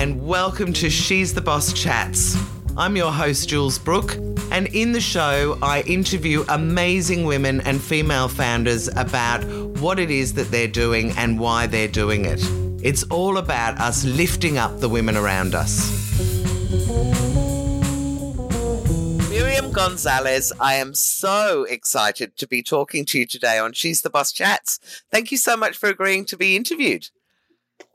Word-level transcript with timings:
and 0.00 0.26
welcome 0.26 0.72
to 0.72 0.88
She's 0.88 1.34
the 1.34 1.42
Boss 1.42 1.74
Chats. 1.74 2.34
I'm 2.74 2.96
your 2.96 3.12
host, 3.12 3.50
Jules 3.50 3.78
Brooke, 3.78 4.16
and 4.50 4.66
in 4.68 4.92
the 4.92 5.00
show, 5.00 5.58
I 5.60 5.82
interview 5.82 6.42
amazing 6.48 7.26
women 7.26 7.60
and 7.66 7.78
female 7.78 8.26
founders 8.26 8.88
about 8.96 9.44
what 9.78 9.98
it 9.98 10.10
is 10.10 10.32
that 10.34 10.50
they're 10.50 10.68
doing 10.68 11.12
and 11.18 11.38
why 11.38 11.66
they're 11.66 11.86
doing 11.86 12.24
it. 12.24 12.40
It's 12.82 13.02
all 13.10 13.36
about 13.36 13.78
us 13.78 14.02
lifting 14.06 14.56
up 14.56 14.80
the 14.80 14.88
women 14.88 15.18
around 15.18 15.54
us. 15.54 15.90
Miriam 19.28 19.70
Gonzalez, 19.70 20.50
I 20.58 20.76
am 20.76 20.94
so 20.94 21.64
excited 21.64 22.38
to 22.38 22.48
be 22.48 22.62
talking 22.62 23.04
to 23.04 23.18
you 23.18 23.26
today 23.26 23.58
on 23.58 23.74
She's 23.74 24.00
the 24.00 24.08
Boss 24.08 24.32
Chats. 24.32 24.80
Thank 25.10 25.30
you 25.30 25.36
so 25.36 25.58
much 25.58 25.76
for 25.76 25.90
agreeing 25.90 26.24
to 26.24 26.38
be 26.38 26.56
interviewed. 26.56 27.10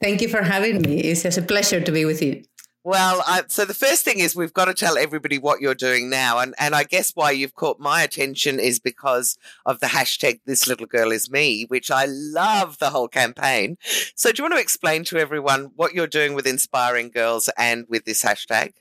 Thank 0.05 0.21
you 0.21 0.27
for 0.27 0.43
having 0.43 0.83
me. 0.83 0.99
It's 0.99 1.23
just 1.23 1.39
a 1.39 1.41
pleasure 1.41 1.81
to 1.81 1.91
be 1.91 2.05
with 2.05 2.21
you. 2.21 2.43
Well, 2.83 3.23
I, 3.25 3.41
so 3.47 3.65
the 3.65 3.73
first 3.73 4.05
thing 4.05 4.19
is 4.19 4.35
we've 4.35 4.53
got 4.53 4.65
to 4.65 4.75
tell 4.75 4.99
everybody 4.99 5.39
what 5.39 5.61
you're 5.61 5.73
doing 5.73 6.11
now, 6.11 6.37
and 6.37 6.53
and 6.59 6.75
I 6.75 6.83
guess 6.83 7.13
why 7.15 7.31
you've 7.31 7.55
caught 7.55 7.79
my 7.79 8.03
attention 8.03 8.59
is 8.59 8.79
because 8.79 9.35
of 9.65 9.79
the 9.79 9.87
hashtag 9.87 10.41
This 10.45 10.67
Little 10.67 10.85
Girl 10.85 11.11
Is 11.11 11.31
Me, 11.31 11.65
which 11.69 11.89
I 11.89 12.05
love 12.07 12.77
the 12.77 12.91
whole 12.91 13.07
campaign. 13.07 13.79
So, 14.13 14.31
do 14.31 14.37
you 14.37 14.43
want 14.43 14.53
to 14.53 14.61
explain 14.61 15.05
to 15.05 15.17
everyone 15.17 15.71
what 15.75 15.95
you're 15.95 16.05
doing 16.05 16.35
with 16.35 16.45
inspiring 16.45 17.09
girls 17.09 17.49
and 17.57 17.87
with 17.89 18.05
this 18.05 18.23
hashtag? 18.23 18.73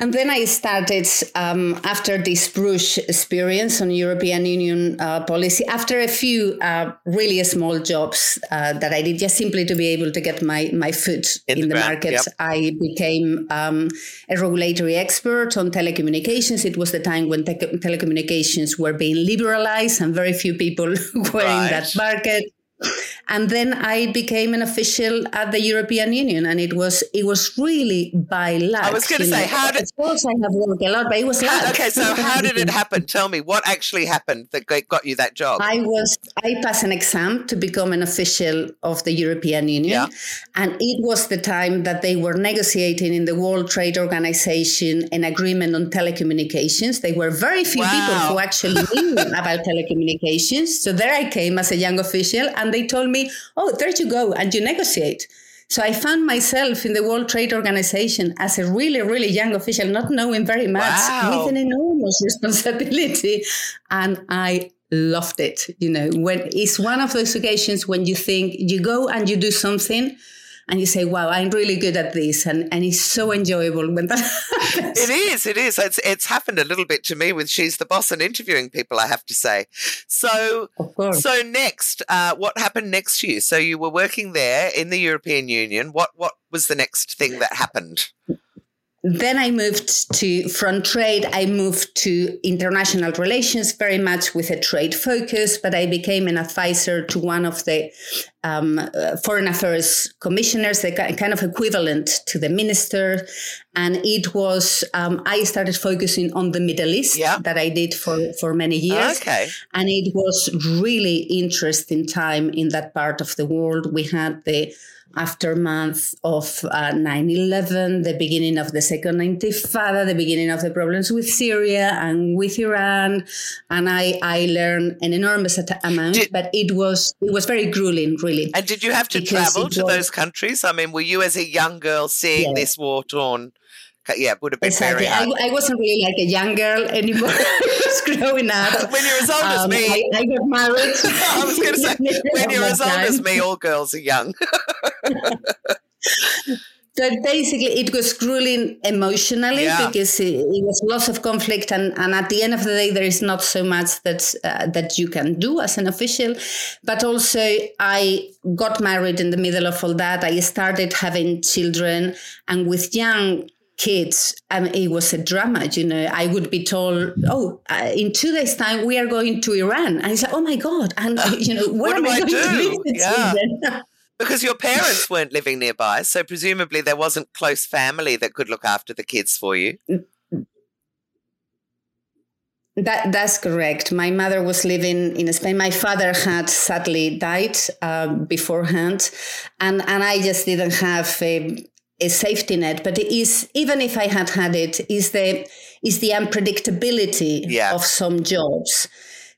And 0.00 0.12
then 0.12 0.28
I 0.28 0.44
started 0.44 1.06
um, 1.36 1.80
after 1.84 2.18
this 2.18 2.48
Bruges 2.48 2.98
experience 2.98 3.80
on 3.80 3.92
European 3.92 4.44
Union 4.44 5.00
uh, 5.00 5.24
policy, 5.24 5.64
after 5.66 6.00
a 6.00 6.08
few 6.08 6.58
uh, 6.60 6.92
really 7.06 7.42
small 7.44 7.78
jobs 7.78 8.38
uh, 8.50 8.72
that 8.72 8.92
I 8.92 9.02
did 9.02 9.18
just 9.18 9.36
simply 9.36 9.64
to 9.64 9.74
be 9.76 9.86
able 9.88 10.10
to 10.10 10.20
get 10.20 10.42
my, 10.42 10.68
my 10.74 10.90
foot 10.90 11.38
in, 11.46 11.60
in 11.62 11.68
the, 11.68 11.76
market, 11.76 12.12
yep. 12.12 12.24
I 12.40 12.72
became 12.80 13.46
um, 13.50 13.88
a 14.28 14.36
regulatory 14.36 14.96
expert 14.96 15.56
on 15.56 15.70
telecommunications. 15.70 16.64
It 16.64 16.76
was 16.76 16.90
the 16.90 17.00
time 17.00 17.28
when 17.28 17.44
te- 17.44 17.54
telecommunications 17.54 18.76
were 18.76 18.94
being 18.94 19.24
liberalized 19.24 20.00
and 20.00 20.12
very 20.12 20.32
few 20.32 20.54
people 20.54 20.86
were 21.14 21.40
right. 21.40 21.64
in 21.64 21.70
that 21.70 21.94
market 21.96 22.44
and 23.28 23.48
then 23.48 23.74
I 23.74 24.12
became 24.12 24.54
an 24.54 24.62
official 24.62 25.24
at 25.32 25.50
the 25.52 25.60
European 25.60 26.12
Union, 26.12 26.46
and 26.46 26.60
it 26.60 26.74
was 26.74 27.02
it 27.14 27.24
was 27.24 27.56
really 27.56 28.12
by 28.14 28.58
luck. 28.58 28.84
I 28.84 28.90
was 28.90 29.06
going 29.06 29.20
to 29.20 29.26
say, 29.26 29.42
know. 29.42 29.56
how 29.56 29.70
did? 29.70 29.82
Of 29.82 29.96
course, 29.96 30.24
I 30.26 30.32
have 30.42 30.52
worked 30.52 30.82
a 30.82 30.90
lot, 30.90 31.06
but 31.08 31.18
it 31.18 31.26
was 31.26 31.42
luck. 31.42 31.70
Okay, 31.70 31.90
so 31.90 32.02
how 32.28 32.40
did 32.40 32.56
it 32.58 32.70
happen? 32.70 33.06
Tell 33.06 33.28
me 33.28 33.40
what 33.40 33.66
actually 33.66 34.04
happened 34.04 34.48
that 34.52 34.66
got 34.66 35.04
you 35.04 35.16
that 35.16 35.34
job. 35.34 35.60
I 35.62 35.80
was 35.80 36.18
I 36.42 36.56
passed 36.62 36.84
an 36.84 36.92
exam 36.92 37.46
to 37.46 37.56
become 37.56 37.92
an 37.92 38.02
official 38.02 38.68
of 38.82 39.02
the 39.04 39.12
European 39.12 39.68
Union, 39.68 40.08
yeah. 40.10 40.18
and 40.54 40.76
it 40.80 41.02
was 41.02 41.28
the 41.28 41.38
time 41.38 41.84
that 41.84 42.02
they 42.02 42.16
were 42.16 42.34
negotiating 42.34 43.14
in 43.14 43.24
the 43.24 43.34
World 43.34 43.70
Trade 43.70 43.96
Organization 43.96 45.08
an 45.12 45.24
agreement 45.24 45.74
on 45.74 45.90
telecommunications. 45.90 47.00
There 47.00 47.14
were 47.14 47.30
very 47.30 47.64
few 47.64 47.82
wow. 47.82 47.90
people 47.96 48.20
who 48.28 48.38
actually 48.38 48.82
knew 48.94 49.12
about 49.40 49.60
telecommunications. 49.60 50.68
So 50.84 50.92
there 50.92 51.14
I 51.14 51.30
came 51.30 51.58
as 51.58 51.72
a 51.72 51.76
young 51.76 51.98
official, 51.98 52.48
and 52.56 52.74
they 52.74 52.86
told 52.86 53.10
me 53.10 53.13
me, 53.14 53.30
oh, 53.56 53.74
there 53.78 53.92
you 53.98 54.10
go, 54.10 54.32
and 54.32 54.52
you 54.54 54.60
negotiate. 54.60 55.26
So 55.68 55.82
I 55.82 55.92
found 55.92 56.26
myself 56.26 56.84
in 56.84 56.92
the 56.92 57.02
World 57.02 57.28
Trade 57.28 57.52
Organization 57.52 58.34
as 58.38 58.58
a 58.58 58.70
really, 58.70 59.00
really 59.00 59.28
young 59.28 59.54
official, 59.54 59.88
not 59.88 60.10
knowing 60.10 60.44
very 60.44 60.66
much, 60.66 61.00
wow. 61.08 61.38
with 61.38 61.48
an 61.52 61.56
enormous 61.56 62.20
responsibility. 62.28 63.42
And 63.90 64.20
I 64.28 64.70
loved 64.90 65.40
it. 65.40 65.58
You 65.78 65.90
know, 65.90 66.10
when 66.14 66.48
it's 66.52 66.78
one 66.78 67.00
of 67.00 67.12
those 67.12 67.34
occasions 67.34 67.88
when 67.88 68.04
you 68.06 68.14
think 68.14 68.54
you 68.58 68.80
go 68.80 69.08
and 69.08 69.28
you 69.28 69.36
do 69.36 69.50
something 69.50 70.16
and 70.68 70.80
you 70.80 70.86
say, 70.86 71.04
"Wow, 71.04 71.28
I'm 71.28 71.50
really 71.50 71.76
good 71.76 71.96
at 71.96 72.12
this," 72.12 72.46
and 72.46 72.68
and 72.72 72.84
it's 72.84 73.00
so 73.00 73.32
enjoyable 73.32 73.92
when 73.92 74.06
that 74.06 74.18
happens. 74.18 74.98
It 74.98 75.10
is. 75.10 75.46
It 75.46 75.56
is. 75.56 75.78
It's 75.78 75.98
it's 75.98 76.26
happened 76.26 76.58
a 76.58 76.64
little 76.64 76.86
bit 76.86 77.04
to 77.04 77.16
me 77.16 77.32
with 77.32 77.50
She's 77.50 77.76
the 77.76 77.86
Boss 77.86 78.10
and 78.10 78.22
interviewing 78.22 78.70
people. 78.70 78.98
I 78.98 79.06
have 79.06 79.24
to 79.26 79.34
say. 79.34 79.66
So 80.06 80.68
so 81.12 81.42
next, 81.44 82.02
uh, 82.08 82.34
what 82.36 82.58
happened 82.58 82.90
next 82.90 83.20
to 83.20 83.28
you? 83.28 83.40
So 83.40 83.56
you 83.56 83.78
were 83.78 83.90
working 83.90 84.32
there 84.32 84.70
in 84.74 84.90
the 84.90 84.98
European 84.98 85.48
Union. 85.48 85.92
What 85.92 86.10
what 86.14 86.32
was 86.50 86.66
the 86.66 86.74
next 86.74 87.18
thing 87.18 87.38
that 87.38 87.54
happened? 87.54 88.08
then 89.06 89.36
I 89.36 89.50
moved 89.50 90.10
to 90.14 90.48
from 90.48 90.82
trade. 90.82 91.26
I 91.30 91.44
moved 91.44 91.94
to 91.96 92.38
international 92.42 93.12
relations, 93.12 93.72
very 93.72 93.98
much 93.98 94.34
with 94.34 94.48
a 94.48 94.58
trade 94.58 94.94
focus. 94.94 95.58
But 95.58 95.74
I 95.74 95.84
became 95.84 96.26
an 96.26 96.38
advisor 96.38 97.04
to 97.08 97.18
one 97.18 97.44
of 97.44 97.66
the 97.66 97.92
um, 98.44 98.78
uh, 98.78 99.16
foreign 99.16 99.48
affairs 99.48 100.14
commissioners, 100.20 100.82
the 100.82 100.92
kind 100.92 101.32
of 101.32 101.42
equivalent 101.42 102.08
to 102.26 102.38
the 102.38 102.48
minister. 102.48 103.26
And 103.74 103.96
it 104.04 104.34
was 104.34 104.84
um, 104.94 105.22
I 105.26 105.42
started 105.42 105.76
focusing 105.76 106.32
on 106.34 106.52
the 106.52 106.60
Middle 106.60 106.90
East 106.90 107.18
yeah. 107.18 107.38
that 107.40 107.58
I 107.58 107.70
did 107.70 107.94
for 107.94 108.32
for 108.34 108.54
many 108.54 108.76
years. 108.76 109.20
Okay, 109.20 109.48
and 109.72 109.88
it 109.88 110.14
was 110.14 110.50
really 110.80 111.16
interesting 111.40 112.06
time 112.06 112.50
in 112.50 112.68
that 112.68 112.94
part 112.94 113.20
of 113.20 113.34
the 113.34 113.46
world. 113.46 113.92
We 113.92 114.04
had 114.04 114.44
the 114.44 114.74
aftermath 115.16 116.14
of 116.24 116.64
uh, 116.70 116.90
9-11 116.92 118.04
the 118.04 118.16
beginning 118.18 118.58
of 118.58 118.72
the 118.72 118.82
second 118.82 119.18
intifada 119.18 120.04
the 120.06 120.14
beginning 120.14 120.50
of 120.50 120.60
the 120.60 120.70
problems 120.70 121.10
with 121.10 121.28
syria 121.28 121.96
and 122.00 122.36
with 122.36 122.58
iran 122.58 123.24
and 123.70 123.88
i 123.88 124.18
i 124.22 124.46
learned 124.46 124.96
an 125.02 125.12
enormous 125.12 125.58
amount 125.84 126.14
did, 126.14 126.32
but 126.32 126.50
it 126.52 126.74
was 126.74 127.14
it 127.20 127.32
was 127.32 127.46
very 127.46 127.66
grueling 127.66 128.16
really 128.22 128.33
and 128.54 128.66
did 128.66 128.82
you 128.82 128.92
have 128.92 129.08
to 129.08 129.20
travel 129.20 129.68
to 129.68 129.82
those 129.82 130.10
countries 130.10 130.64
i 130.64 130.72
mean 130.72 130.92
were 130.92 131.00
you 131.00 131.22
as 131.22 131.36
a 131.36 131.46
young 131.46 131.78
girl 131.78 132.08
seeing 132.08 132.50
yes. 132.50 132.54
this 132.54 132.78
war 132.78 133.02
torn 133.04 133.52
yeah, 134.16 134.32
it 134.32 134.42
would 134.42 134.52
have 134.52 134.60
been 134.60 134.68
exactly. 134.68 135.06
I, 135.06 135.22
I, 135.22 135.50
wasn't 135.50 135.80
really 135.80 136.04
like 136.04 136.16
a 136.18 136.26
young 136.26 136.54
girl 136.54 136.84
anymore. 136.84 137.28
I 137.32 137.80
was 137.86 138.02
growing 138.04 138.50
up. 138.50 138.92
when 138.92 139.02
you're 139.02 139.22
as 139.22 139.30
old 139.30 139.42
um, 139.42 139.50
as 139.50 139.68
me. 139.68 139.86
I, 139.88 140.18
I 140.18 140.24
got 140.26 140.46
married. 140.46 140.94
I 141.04 141.44
was 141.46 141.58
going 141.58 141.74
to 141.74 141.80
say, 141.80 142.20
when 142.32 142.50
you're 142.50 142.64
as 142.64 142.80
old 142.80 142.90
time. 142.90 143.06
as 143.06 143.22
me, 143.22 143.38
all 143.38 143.56
girls 143.56 143.94
are 143.94 143.98
young. 143.98 144.34
So 146.96 147.10
basically, 147.24 147.80
it 147.80 147.92
was 147.92 148.12
grueling 148.12 148.78
emotionally 148.84 149.64
yeah. 149.64 149.88
because 149.88 150.20
it, 150.20 150.34
it, 150.34 150.64
was 150.64 150.80
lots 150.84 151.08
of 151.08 151.22
conflict, 151.22 151.72
and, 151.72 151.92
and 151.98 152.14
at 152.14 152.28
the 152.28 152.40
end 152.40 152.54
of 152.54 152.62
the 152.62 152.70
day, 152.70 152.92
there 152.92 153.02
is 153.02 153.20
not 153.20 153.42
so 153.42 153.64
much 153.64 154.00
that 154.02 154.32
uh, 154.44 154.68
that 154.68 154.96
you 154.96 155.08
can 155.08 155.40
do 155.40 155.60
as 155.60 155.76
an 155.76 155.88
official. 155.88 156.34
But 156.84 157.02
also, 157.02 157.40
I 157.80 158.30
got 158.54 158.80
married 158.80 159.18
in 159.18 159.30
the 159.30 159.36
middle 159.36 159.66
of 159.66 159.82
all 159.82 159.94
that. 159.94 160.22
I 160.22 160.38
started 160.38 160.92
having 160.92 161.42
children, 161.42 162.14
and 162.46 162.68
with 162.68 162.94
young 162.94 163.48
kids 163.76 164.40
and 164.50 164.68
it 164.74 164.88
was 164.88 165.12
a 165.12 165.18
drama 165.18 165.64
you 165.72 165.82
know 165.82 166.08
i 166.12 166.28
would 166.28 166.48
be 166.48 166.62
told 166.62 167.12
oh 167.28 167.60
uh, 167.70 167.90
in 167.96 168.12
two 168.12 168.32
days 168.32 168.54
time 168.54 168.86
we 168.86 168.96
are 168.96 169.06
going 169.06 169.40
to 169.40 169.52
iran 169.52 169.98
and 169.98 170.12
it's 170.12 170.22
like 170.22 170.32
oh 170.32 170.40
my 170.40 170.54
god 170.54 170.94
and 170.96 171.18
you 171.40 171.54
know 171.54 171.72
where 171.72 171.96
am 171.96 172.06
i 172.06 172.20
going 172.20 172.30
do? 172.30 172.40
to 172.40 172.52
live 172.52 172.78
yeah. 172.86 173.82
because 174.18 174.42
your 174.42 174.54
parents 174.54 175.08
weren't 175.10 175.32
living 175.32 175.58
nearby 175.58 176.02
so 176.02 176.22
presumably 176.22 176.80
there 176.80 176.96
wasn't 176.96 177.32
close 177.32 177.66
family 177.66 178.16
that 178.16 178.34
could 178.34 178.48
look 178.48 178.64
after 178.64 178.94
the 178.94 179.04
kids 179.04 179.36
for 179.36 179.56
you 179.56 179.78
that 182.76 183.12
that's 183.12 183.38
correct. 183.38 183.92
My 183.92 184.10
mother 184.10 184.42
was 184.42 184.64
living 184.64 185.16
in 185.16 185.32
Spain. 185.32 185.56
My 185.56 185.70
father 185.70 186.12
had 186.12 186.50
sadly 186.50 187.18
died 187.18 187.56
uh, 187.80 188.08
beforehand, 188.08 189.10
and 189.60 189.80
and 189.88 190.02
I 190.02 190.20
just 190.20 190.44
didn't 190.46 190.74
have 190.74 191.16
a, 191.22 191.64
a 192.00 192.08
safety 192.08 192.56
net, 192.56 192.82
but 192.82 192.98
it 192.98 193.14
is 193.14 193.48
even 193.54 193.80
if 193.80 193.96
I 193.96 194.08
had 194.08 194.30
had 194.30 194.56
it, 194.56 194.80
is 194.90 195.12
the 195.12 195.46
is 195.84 196.00
the 196.00 196.10
unpredictability 196.10 197.44
yeah. 197.46 197.74
of 197.74 197.84
some 197.84 198.24
jobs 198.24 198.88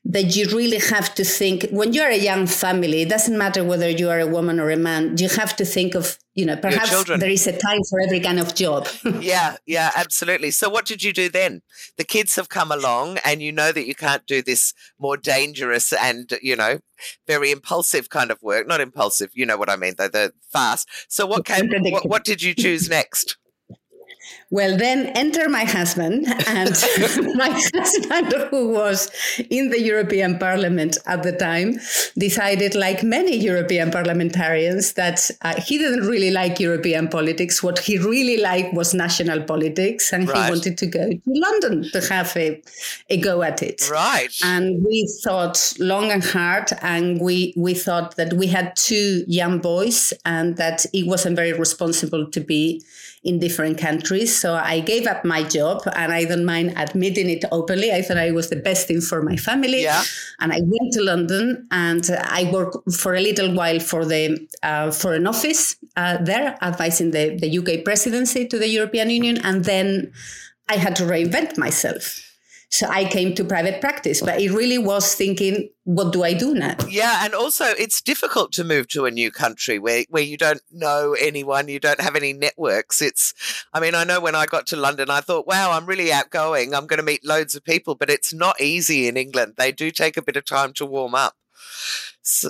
that 0.09 0.37
you 0.37 0.47
really 0.55 0.79
have 0.79 1.13
to 1.15 1.23
think 1.25 1.67
when 1.69 1.91
you're 1.91 2.07
a 2.07 2.17
young 2.17 2.47
family 2.47 3.01
it 3.01 3.09
doesn't 3.09 3.37
matter 3.37 3.61
whether 3.61 3.89
you 3.89 4.09
are 4.09 4.21
a 4.21 4.27
woman 4.27 4.57
or 4.57 4.69
a 4.69 4.77
man 4.77 5.17
you 5.17 5.27
have 5.27 5.53
to 5.53 5.65
think 5.65 5.95
of 5.95 6.17
you 6.33 6.45
know 6.45 6.55
perhaps 6.55 7.03
there 7.03 7.29
is 7.29 7.45
a 7.45 7.51
time 7.51 7.81
for 7.89 7.99
every 7.99 8.19
kind 8.19 8.39
of 8.39 8.55
job. 8.55 8.87
Yeah 9.19 9.57
yeah 9.65 9.91
absolutely. 9.95 10.51
So 10.51 10.69
what 10.69 10.85
did 10.85 11.03
you 11.03 11.11
do 11.11 11.29
then? 11.29 11.61
The 11.97 12.03
kids 12.03 12.35
have 12.35 12.47
come 12.47 12.71
along 12.71 13.17
and 13.25 13.41
you 13.41 13.51
know 13.51 13.71
that 13.71 13.87
you 13.87 13.95
can't 13.95 14.25
do 14.25 14.41
this 14.41 14.73
more 14.99 15.17
dangerous 15.17 15.91
and 15.91 16.31
you 16.41 16.55
know 16.55 16.79
very 17.25 17.51
impulsive 17.51 18.09
kind 18.09 18.31
of 18.31 18.41
work. 18.41 18.67
Not 18.67 18.79
impulsive 18.79 19.31
you 19.33 19.45
know 19.45 19.57
what 19.57 19.69
i 19.69 19.75
mean 19.75 19.95
though 19.97 20.07
the 20.07 20.31
fast. 20.53 20.87
So 21.09 21.25
what 21.25 21.45
came 21.45 21.69
what, 21.91 22.07
what 22.07 22.23
did 22.23 22.41
you 22.41 22.53
choose 22.53 22.87
next 22.87 23.37
well, 24.49 24.77
then 24.77 25.07
enter 25.07 25.49
my 25.49 25.65
husband, 25.65 26.25
and 26.47 26.69
my 27.35 27.49
husband, 27.49 28.33
who 28.49 28.69
was 28.69 29.11
in 29.49 29.71
the 29.71 29.81
European 29.81 30.39
Parliament 30.39 30.97
at 31.05 31.23
the 31.23 31.33
time, 31.33 31.79
decided, 32.17 32.73
like 32.73 33.03
many 33.03 33.35
European 33.35 33.91
parliamentarians, 33.91 34.93
that 34.93 35.29
uh, 35.41 35.59
he 35.59 35.77
didn't 35.77 36.07
really 36.07 36.31
like 36.31 36.61
European 36.61 37.09
politics. 37.09 37.61
What 37.61 37.79
he 37.79 37.97
really 37.97 38.37
liked 38.37 38.73
was 38.73 38.93
national 38.93 39.43
politics, 39.43 40.13
and 40.13 40.29
right. 40.29 40.45
he 40.45 40.51
wanted 40.51 40.77
to 40.77 40.85
go 40.85 41.09
to 41.09 41.21
London 41.25 41.89
to 41.91 41.99
have 42.07 42.35
a, 42.37 42.61
a 43.09 43.17
go 43.17 43.43
at 43.43 43.61
it. 43.61 43.89
Right. 43.91 44.33
And 44.45 44.81
we 44.85 45.13
thought 45.25 45.73
long 45.77 46.09
and 46.09 46.23
hard, 46.23 46.69
and 46.81 47.19
we, 47.19 47.53
we 47.57 47.73
thought 47.73 48.15
that 48.15 48.31
we 48.31 48.47
had 48.47 48.77
two 48.77 49.25
young 49.27 49.59
boys, 49.59 50.13
and 50.23 50.55
that 50.55 50.85
it 50.93 51.05
wasn't 51.05 51.35
very 51.35 51.51
responsible 51.51 52.31
to 52.31 52.39
be 52.39 52.81
in 53.23 53.39
different 53.39 53.77
countries. 53.77 54.36
So 54.37 54.55
I 54.55 54.79
gave 54.79 55.07
up 55.07 55.25
my 55.25 55.43
job 55.43 55.81
and 55.95 56.11
I 56.11 56.25
don't 56.25 56.45
mind 56.45 56.73
admitting 56.77 57.29
it 57.29 57.43
openly. 57.51 57.91
I 57.91 58.01
thought 58.01 58.17
I 58.17 58.31
was 58.31 58.49
the 58.49 58.55
best 58.55 58.87
thing 58.87 59.01
for 59.01 59.21
my 59.21 59.35
family. 59.35 59.83
Yeah. 59.83 60.03
And 60.39 60.53
I 60.53 60.59
went 60.61 60.93
to 60.93 61.01
London 61.01 61.67
and 61.71 62.07
I 62.23 62.49
worked 62.51 62.91
for 62.93 63.15
a 63.15 63.21
little 63.21 63.53
while 63.53 63.79
for 63.79 64.05
the 64.05 64.47
uh, 64.63 64.91
Foreign 64.91 65.27
Office 65.27 65.75
uh, 65.95 66.17
there, 66.17 66.57
advising 66.61 67.11
the, 67.11 67.37
the 67.37 67.57
UK 67.57 67.83
presidency 67.83 68.47
to 68.47 68.59
the 68.59 68.67
European 68.67 69.09
Union. 69.09 69.37
And 69.43 69.65
then 69.65 70.11
I 70.69 70.77
had 70.77 70.95
to 70.97 71.03
reinvent 71.03 71.57
myself. 71.57 72.26
So 72.69 72.87
I 72.87 73.05
came 73.05 73.33
to 73.35 73.45
private 73.45 73.79
practice, 73.79 74.21
but 74.21 74.41
it 74.41 74.51
really 74.51 74.77
was 74.77 75.15
thinking, 75.15 75.69
what 75.85 76.11
do 76.11 76.23
I 76.23 76.33
do 76.33 76.53
now? 76.53 76.75
Yeah, 76.89 77.23
and 77.23 77.33
also 77.33 77.63
it's 77.65 78.01
difficult 78.01 78.51
to 78.53 78.65
move 78.65 78.89
to 78.89 79.05
a 79.05 79.11
new 79.11 79.31
country 79.31 79.79
where 79.79 80.03
where 80.09 80.23
you 80.23 80.37
don't 80.37 80.61
know 80.71 81.15
anyone, 81.19 81.69
you 81.69 81.79
don't 81.79 82.01
have 82.01 82.17
any 82.17 82.33
networks. 82.33 83.01
It's, 83.01 83.33
I 83.73 83.79
mean, 83.79 83.95
I 83.95 84.03
know 84.03 84.19
when 84.19 84.35
I 84.35 84.45
got 84.45 84.67
to 84.67 84.75
London, 84.75 85.09
I 85.09 85.21
thought, 85.21 85.47
wow, 85.47 85.71
I'm 85.71 85.85
really 85.85 86.11
outgoing. 86.11 86.75
I'm 86.75 86.87
going 86.87 86.97
to 86.97 87.03
meet 87.05 87.25
loads 87.25 87.55
of 87.55 87.63
people, 87.63 87.95
but 87.95 88.09
it's 88.09 88.33
not 88.33 88.59
easy 88.59 89.07
in 89.07 89.15
England. 89.15 89.53
They 89.57 89.71
do 89.71 89.89
take 89.89 90.17
a 90.17 90.21
bit 90.21 90.35
of 90.35 90.43
time 90.43 90.73
to 90.73 90.85
warm 90.85 91.15
up. 91.15 91.35
So, 92.21 92.49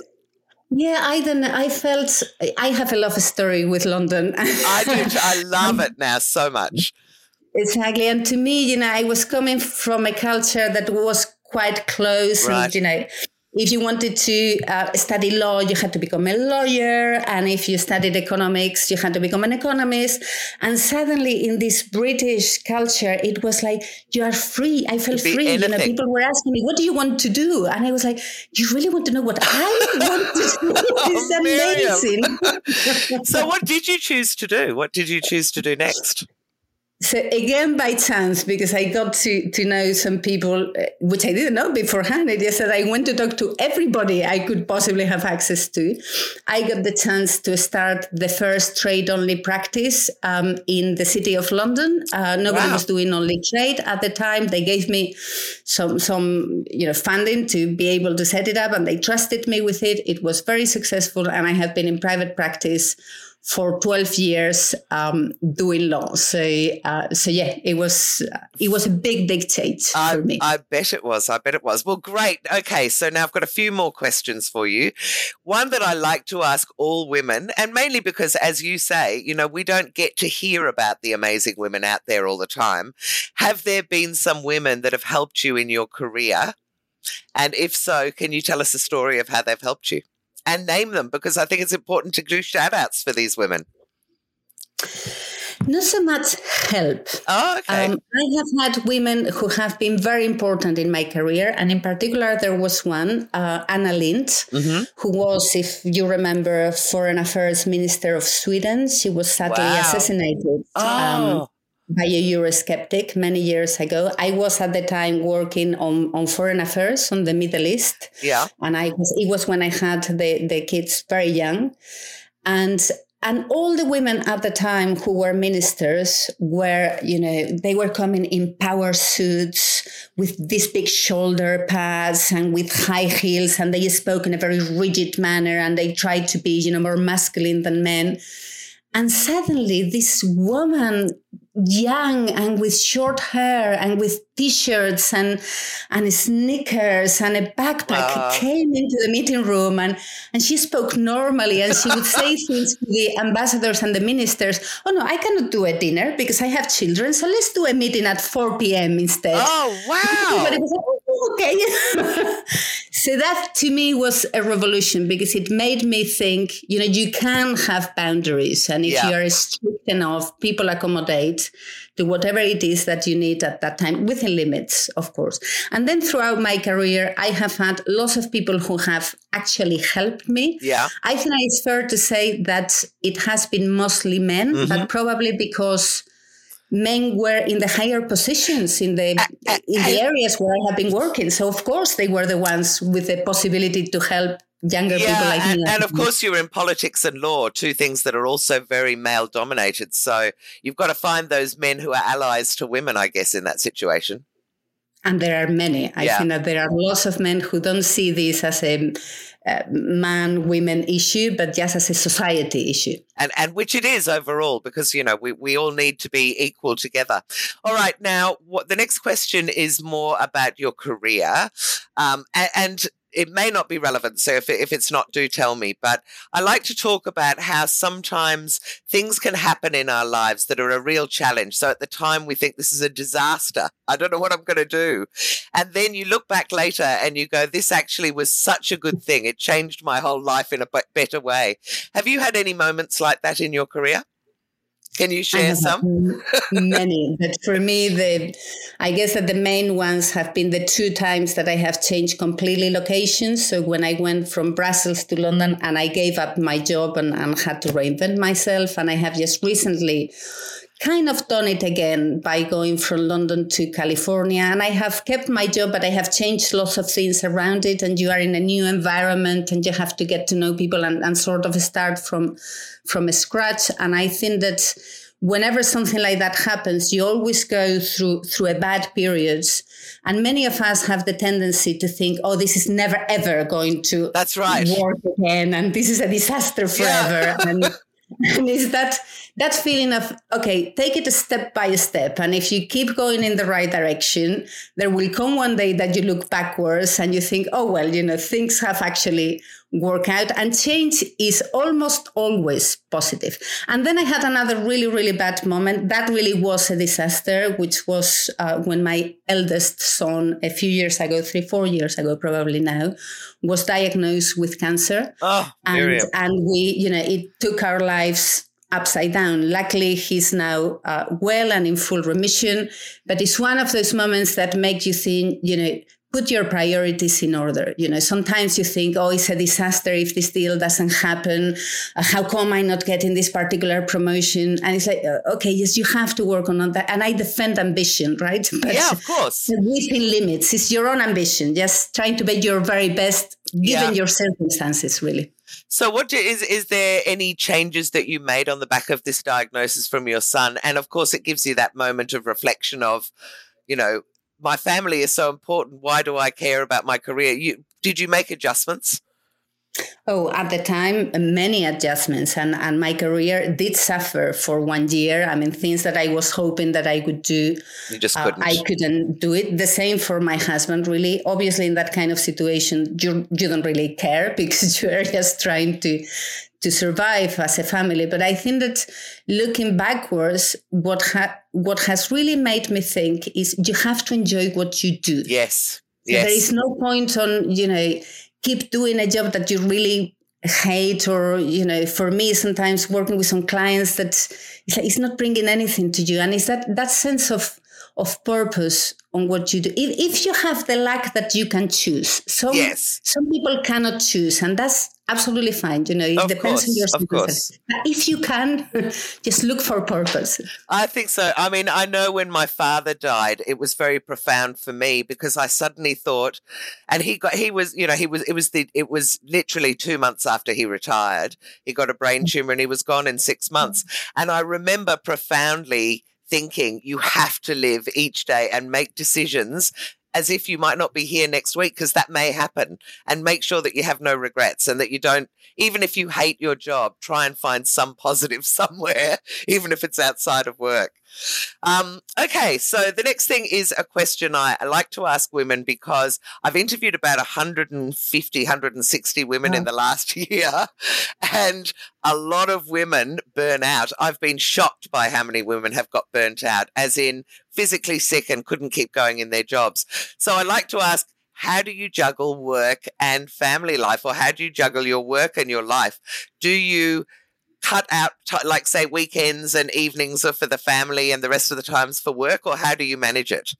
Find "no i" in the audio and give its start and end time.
154.92-155.16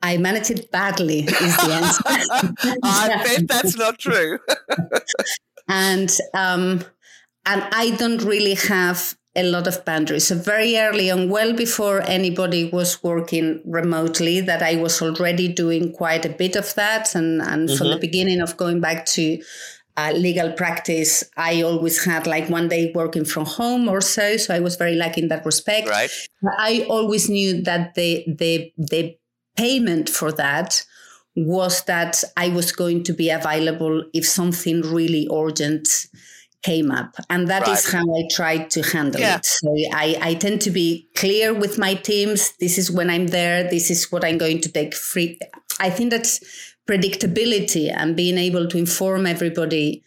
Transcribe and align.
I 0.00 0.16
manage 0.16 0.50
it 0.50 0.70
badly, 0.70 1.20
is 1.20 1.56
the 1.56 1.72
answer. 2.62 2.76
I 2.84 3.08
bet 3.24 3.48
that's 3.48 3.76
not 3.76 3.98
true. 3.98 4.38
and 5.68 6.10
um, 6.34 6.84
and 7.44 7.62
I 7.72 7.96
don't 7.96 8.22
really 8.22 8.54
have 8.54 9.16
a 9.34 9.42
lot 9.42 9.66
of 9.66 9.84
boundaries. 9.84 10.26
So 10.28 10.36
very 10.36 10.76
early 10.76 11.10
on, 11.10 11.30
well 11.30 11.52
before 11.52 12.02
anybody 12.02 12.70
was 12.70 13.02
working 13.02 13.60
remotely, 13.64 14.40
that 14.40 14.62
I 14.62 14.76
was 14.76 15.02
already 15.02 15.48
doing 15.48 15.92
quite 15.92 16.24
a 16.24 16.30
bit 16.30 16.54
of 16.54 16.74
that. 16.74 17.14
And 17.14 17.42
and 17.42 17.68
mm-hmm. 17.68 17.76
from 17.76 17.88
the 17.88 17.94
mm-hmm. 17.94 18.00
beginning 18.00 18.40
of 18.40 18.56
going 18.56 18.80
back 18.80 19.04
to 19.06 19.42
uh, 19.98 20.12
legal 20.12 20.52
practice, 20.52 21.24
I 21.36 21.62
always 21.62 22.04
had 22.04 22.26
like 22.26 22.48
one 22.48 22.68
day 22.68 22.92
working 22.94 23.24
from 23.24 23.46
home 23.46 23.88
or 23.88 24.00
so. 24.00 24.36
So 24.36 24.54
I 24.54 24.60
was 24.60 24.76
very 24.76 24.94
lucky 24.94 25.22
in 25.22 25.28
that 25.28 25.44
respect. 25.44 25.88
Right. 25.88 26.10
I 26.58 26.86
always 26.88 27.28
knew 27.28 27.62
that 27.62 27.94
the 27.94 28.24
the 28.26 28.72
the 28.78 29.18
payment 29.56 30.08
for 30.08 30.30
that 30.32 30.84
was 31.34 31.82
that 31.84 32.22
I 32.36 32.48
was 32.48 32.70
going 32.70 33.02
to 33.04 33.12
be 33.12 33.30
available 33.30 34.04
if 34.14 34.24
something 34.26 34.82
really 34.82 35.28
urgent 35.32 36.06
came 36.62 36.90
up. 36.90 37.14
And 37.30 37.48
that 37.48 37.66
right. 37.66 37.76
is 37.76 37.90
how 37.90 38.02
I 38.02 38.22
tried 38.30 38.70
to 38.70 38.82
handle 38.82 39.20
yeah. 39.20 39.36
it. 39.36 39.46
So 39.46 39.68
I, 39.92 40.18
I 40.20 40.34
tend 40.34 40.60
to 40.62 40.70
be 40.70 41.08
clear 41.14 41.54
with 41.54 41.78
my 41.78 41.94
teams. 41.94 42.52
This 42.58 42.78
is 42.78 42.90
when 42.90 43.10
I'm 43.10 43.28
there. 43.28 43.68
This 43.68 43.90
is 43.90 44.10
what 44.10 44.24
I'm 44.24 44.38
going 44.38 44.60
to 44.62 44.72
take 44.72 44.94
free. 44.94 45.38
I 45.78 45.90
think 45.90 46.10
that's 46.10 46.40
predictability 46.88 47.92
and 47.94 48.16
being 48.16 48.38
able 48.38 48.66
to 48.66 48.78
inform 48.78 49.26
everybody 49.26 50.02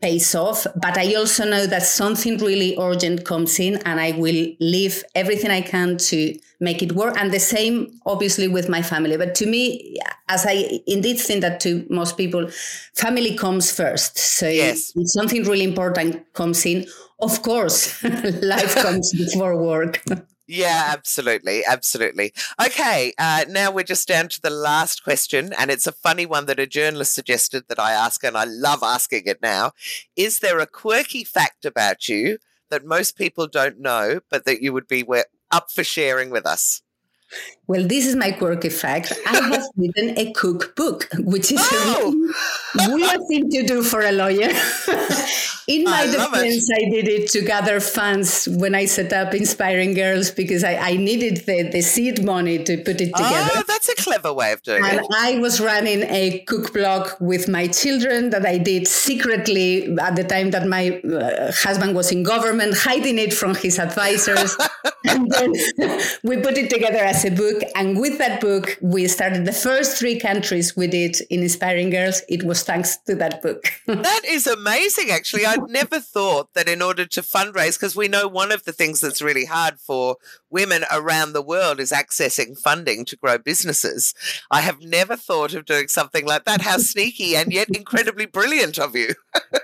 pays 0.00 0.34
off. 0.34 0.66
But 0.76 0.96
I 0.98 1.14
also 1.14 1.44
know 1.44 1.66
that 1.66 1.82
something 1.82 2.38
really 2.38 2.76
urgent 2.78 3.24
comes 3.24 3.58
in 3.58 3.76
and 3.84 4.00
I 4.00 4.12
will 4.12 4.46
leave 4.60 5.04
everything 5.14 5.50
I 5.50 5.60
can 5.60 5.96
to 5.98 6.34
make 6.58 6.82
it 6.82 6.92
work. 6.92 7.16
And 7.18 7.32
the 7.32 7.40
same, 7.40 8.00
obviously, 8.06 8.48
with 8.48 8.68
my 8.68 8.82
family. 8.82 9.16
But 9.16 9.34
to 9.36 9.46
me, 9.46 9.98
as 10.28 10.46
I 10.46 10.80
indeed 10.86 11.18
think 11.18 11.42
that 11.42 11.60
to 11.60 11.86
most 11.90 12.16
people, 12.16 12.48
family 12.94 13.36
comes 13.36 13.70
first. 13.70 14.18
So 14.18 14.48
yes. 14.48 14.92
if 14.94 15.10
something 15.10 15.44
really 15.44 15.64
important 15.64 16.32
comes 16.32 16.64
in, 16.66 16.86
of 17.20 17.42
course, 17.42 18.02
life 18.42 18.74
comes 18.76 19.12
before 19.12 19.56
work. 19.62 20.02
Yeah, 20.52 20.86
absolutely. 20.88 21.64
Absolutely. 21.64 22.32
Okay. 22.60 23.12
Uh, 23.18 23.44
now 23.48 23.70
we're 23.70 23.84
just 23.84 24.08
down 24.08 24.28
to 24.30 24.40
the 24.42 24.50
last 24.50 25.04
question. 25.04 25.52
And 25.56 25.70
it's 25.70 25.86
a 25.86 25.92
funny 25.92 26.26
one 26.26 26.46
that 26.46 26.58
a 26.58 26.66
journalist 26.66 27.14
suggested 27.14 27.64
that 27.68 27.78
I 27.78 27.92
ask, 27.92 28.24
and 28.24 28.36
I 28.36 28.44
love 28.44 28.82
asking 28.82 29.24
it 29.26 29.40
now. 29.40 29.72
Is 30.16 30.40
there 30.40 30.58
a 30.58 30.66
quirky 30.66 31.22
fact 31.22 31.64
about 31.64 32.08
you 32.08 32.38
that 32.68 32.84
most 32.84 33.16
people 33.16 33.46
don't 33.46 33.78
know, 33.78 34.20
but 34.28 34.44
that 34.44 34.60
you 34.60 34.72
would 34.72 34.88
be 34.88 35.04
up 35.52 35.70
for 35.70 35.84
sharing 35.84 36.30
with 36.30 36.46
us? 36.46 36.82
Well, 37.66 37.86
this 37.86 38.04
is 38.06 38.16
my 38.16 38.32
quirky 38.32 38.68
fact. 38.68 39.12
I 39.26 39.36
have 39.36 39.64
written 39.76 40.18
a 40.18 40.32
cookbook, 40.32 41.08
which 41.18 41.52
is 41.52 41.60
oh. 41.62 42.34
a 42.80 42.92
weird 42.92 43.20
thing 43.28 43.48
to 43.50 43.62
do 43.64 43.82
for 43.82 44.00
a 44.00 44.10
lawyer. 44.10 44.50
In 45.68 45.84
my 45.84 46.00
I 46.00 46.06
defense, 46.06 46.68
I 46.74 46.90
did 46.90 47.06
it 47.06 47.28
to 47.30 47.42
gather 47.42 47.78
funds 47.78 48.48
when 48.50 48.74
I 48.74 48.86
set 48.86 49.12
up 49.12 49.34
Inspiring 49.34 49.94
Girls 49.94 50.32
because 50.32 50.64
I, 50.64 50.74
I 50.74 50.96
needed 50.96 51.46
the, 51.46 51.70
the 51.70 51.80
seed 51.80 52.24
money 52.24 52.64
to 52.64 52.76
put 52.78 53.00
it 53.00 53.14
together. 53.14 53.50
Oh, 53.54 53.62
that's 53.68 53.88
a 53.88 53.94
clever 53.94 54.32
way 54.32 54.50
of 54.50 54.62
doing 54.64 54.82
and 54.82 54.94
it. 54.94 54.98
And 54.98 55.14
I 55.14 55.38
was 55.38 55.60
running 55.60 56.02
a 56.02 56.40
cook 56.48 56.72
blog 56.74 57.10
with 57.20 57.46
my 57.46 57.68
children 57.68 58.30
that 58.30 58.44
I 58.44 58.58
did 58.58 58.88
secretly 58.88 59.96
at 59.98 60.16
the 60.16 60.24
time 60.24 60.50
that 60.50 60.66
my 60.66 61.00
uh, 61.02 61.52
husband 61.52 61.94
was 61.94 62.10
in 62.10 62.24
government, 62.24 62.76
hiding 62.76 63.18
it 63.18 63.32
from 63.32 63.54
his 63.54 63.78
advisors. 63.78 64.56
and 65.04 65.30
then 65.30 65.52
we 66.24 66.38
put 66.38 66.58
it 66.58 66.68
together 66.68 66.98
as 66.98 67.19
a 67.24 67.30
book. 67.30 67.62
And 67.74 67.98
with 67.98 68.18
that 68.18 68.40
book, 68.40 68.78
we 68.80 69.06
started 69.08 69.44
the 69.44 69.52
first 69.52 69.98
three 69.98 70.18
countries 70.18 70.76
we 70.76 70.86
did 70.86 71.16
in 71.30 71.42
Inspiring 71.42 71.90
Girls. 71.90 72.22
It 72.28 72.42
was 72.44 72.62
thanks 72.62 72.96
to 73.06 73.14
that 73.16 73.42
book. 73.42 73.64
that 73.86 74.22
is 74.26 74.46
amazing, 74.46 75.10
actually. 75.10 75.46
I'd 75.46 75.68
never 75.68 76.00
thought 76.00 76.54
that 76.54 76.68
in 76.68 76.82
order 76.82 77.06
to 77.06 77.22
fundraise, 77.22 77.78
because 77.78 77.96
we 77.96 78.08
know 78.08 78.28
one 78.28 78.52
of 78.52 78.64
the 78.64 78.72
things 78.72 79.00
that's 79.00 79.22
really 79.22 79.44
hard 79.44 79.80
for 79.80 80.16
women 80.50 80.84
around 80.90 81.32
the 81.32 81.42
world 81.42 81.80
is 81.80 81.92
accessing 81.92 82.58
funding 82.58 83.04
to 83.06 83.16
grow 83.16 83.38
businesses. 83.38 84.14
I 84.50 84.60
have 84.60 84.80
never 84.80 85.16
thought 85.16 85.54
of 85.54 85.64
doing 85.64 85.88
something 85.88 86.26
like 86.26 86.44
that. 86.44 86.62
How 86.62 86.78
sneaky 86.78 87.36
and 87.36 87.52
yet 87.52 87.68
incredibly 87.74 88.26
brilliant 88.26 88.78
of 88.78 88.96
you. 88.96 89.14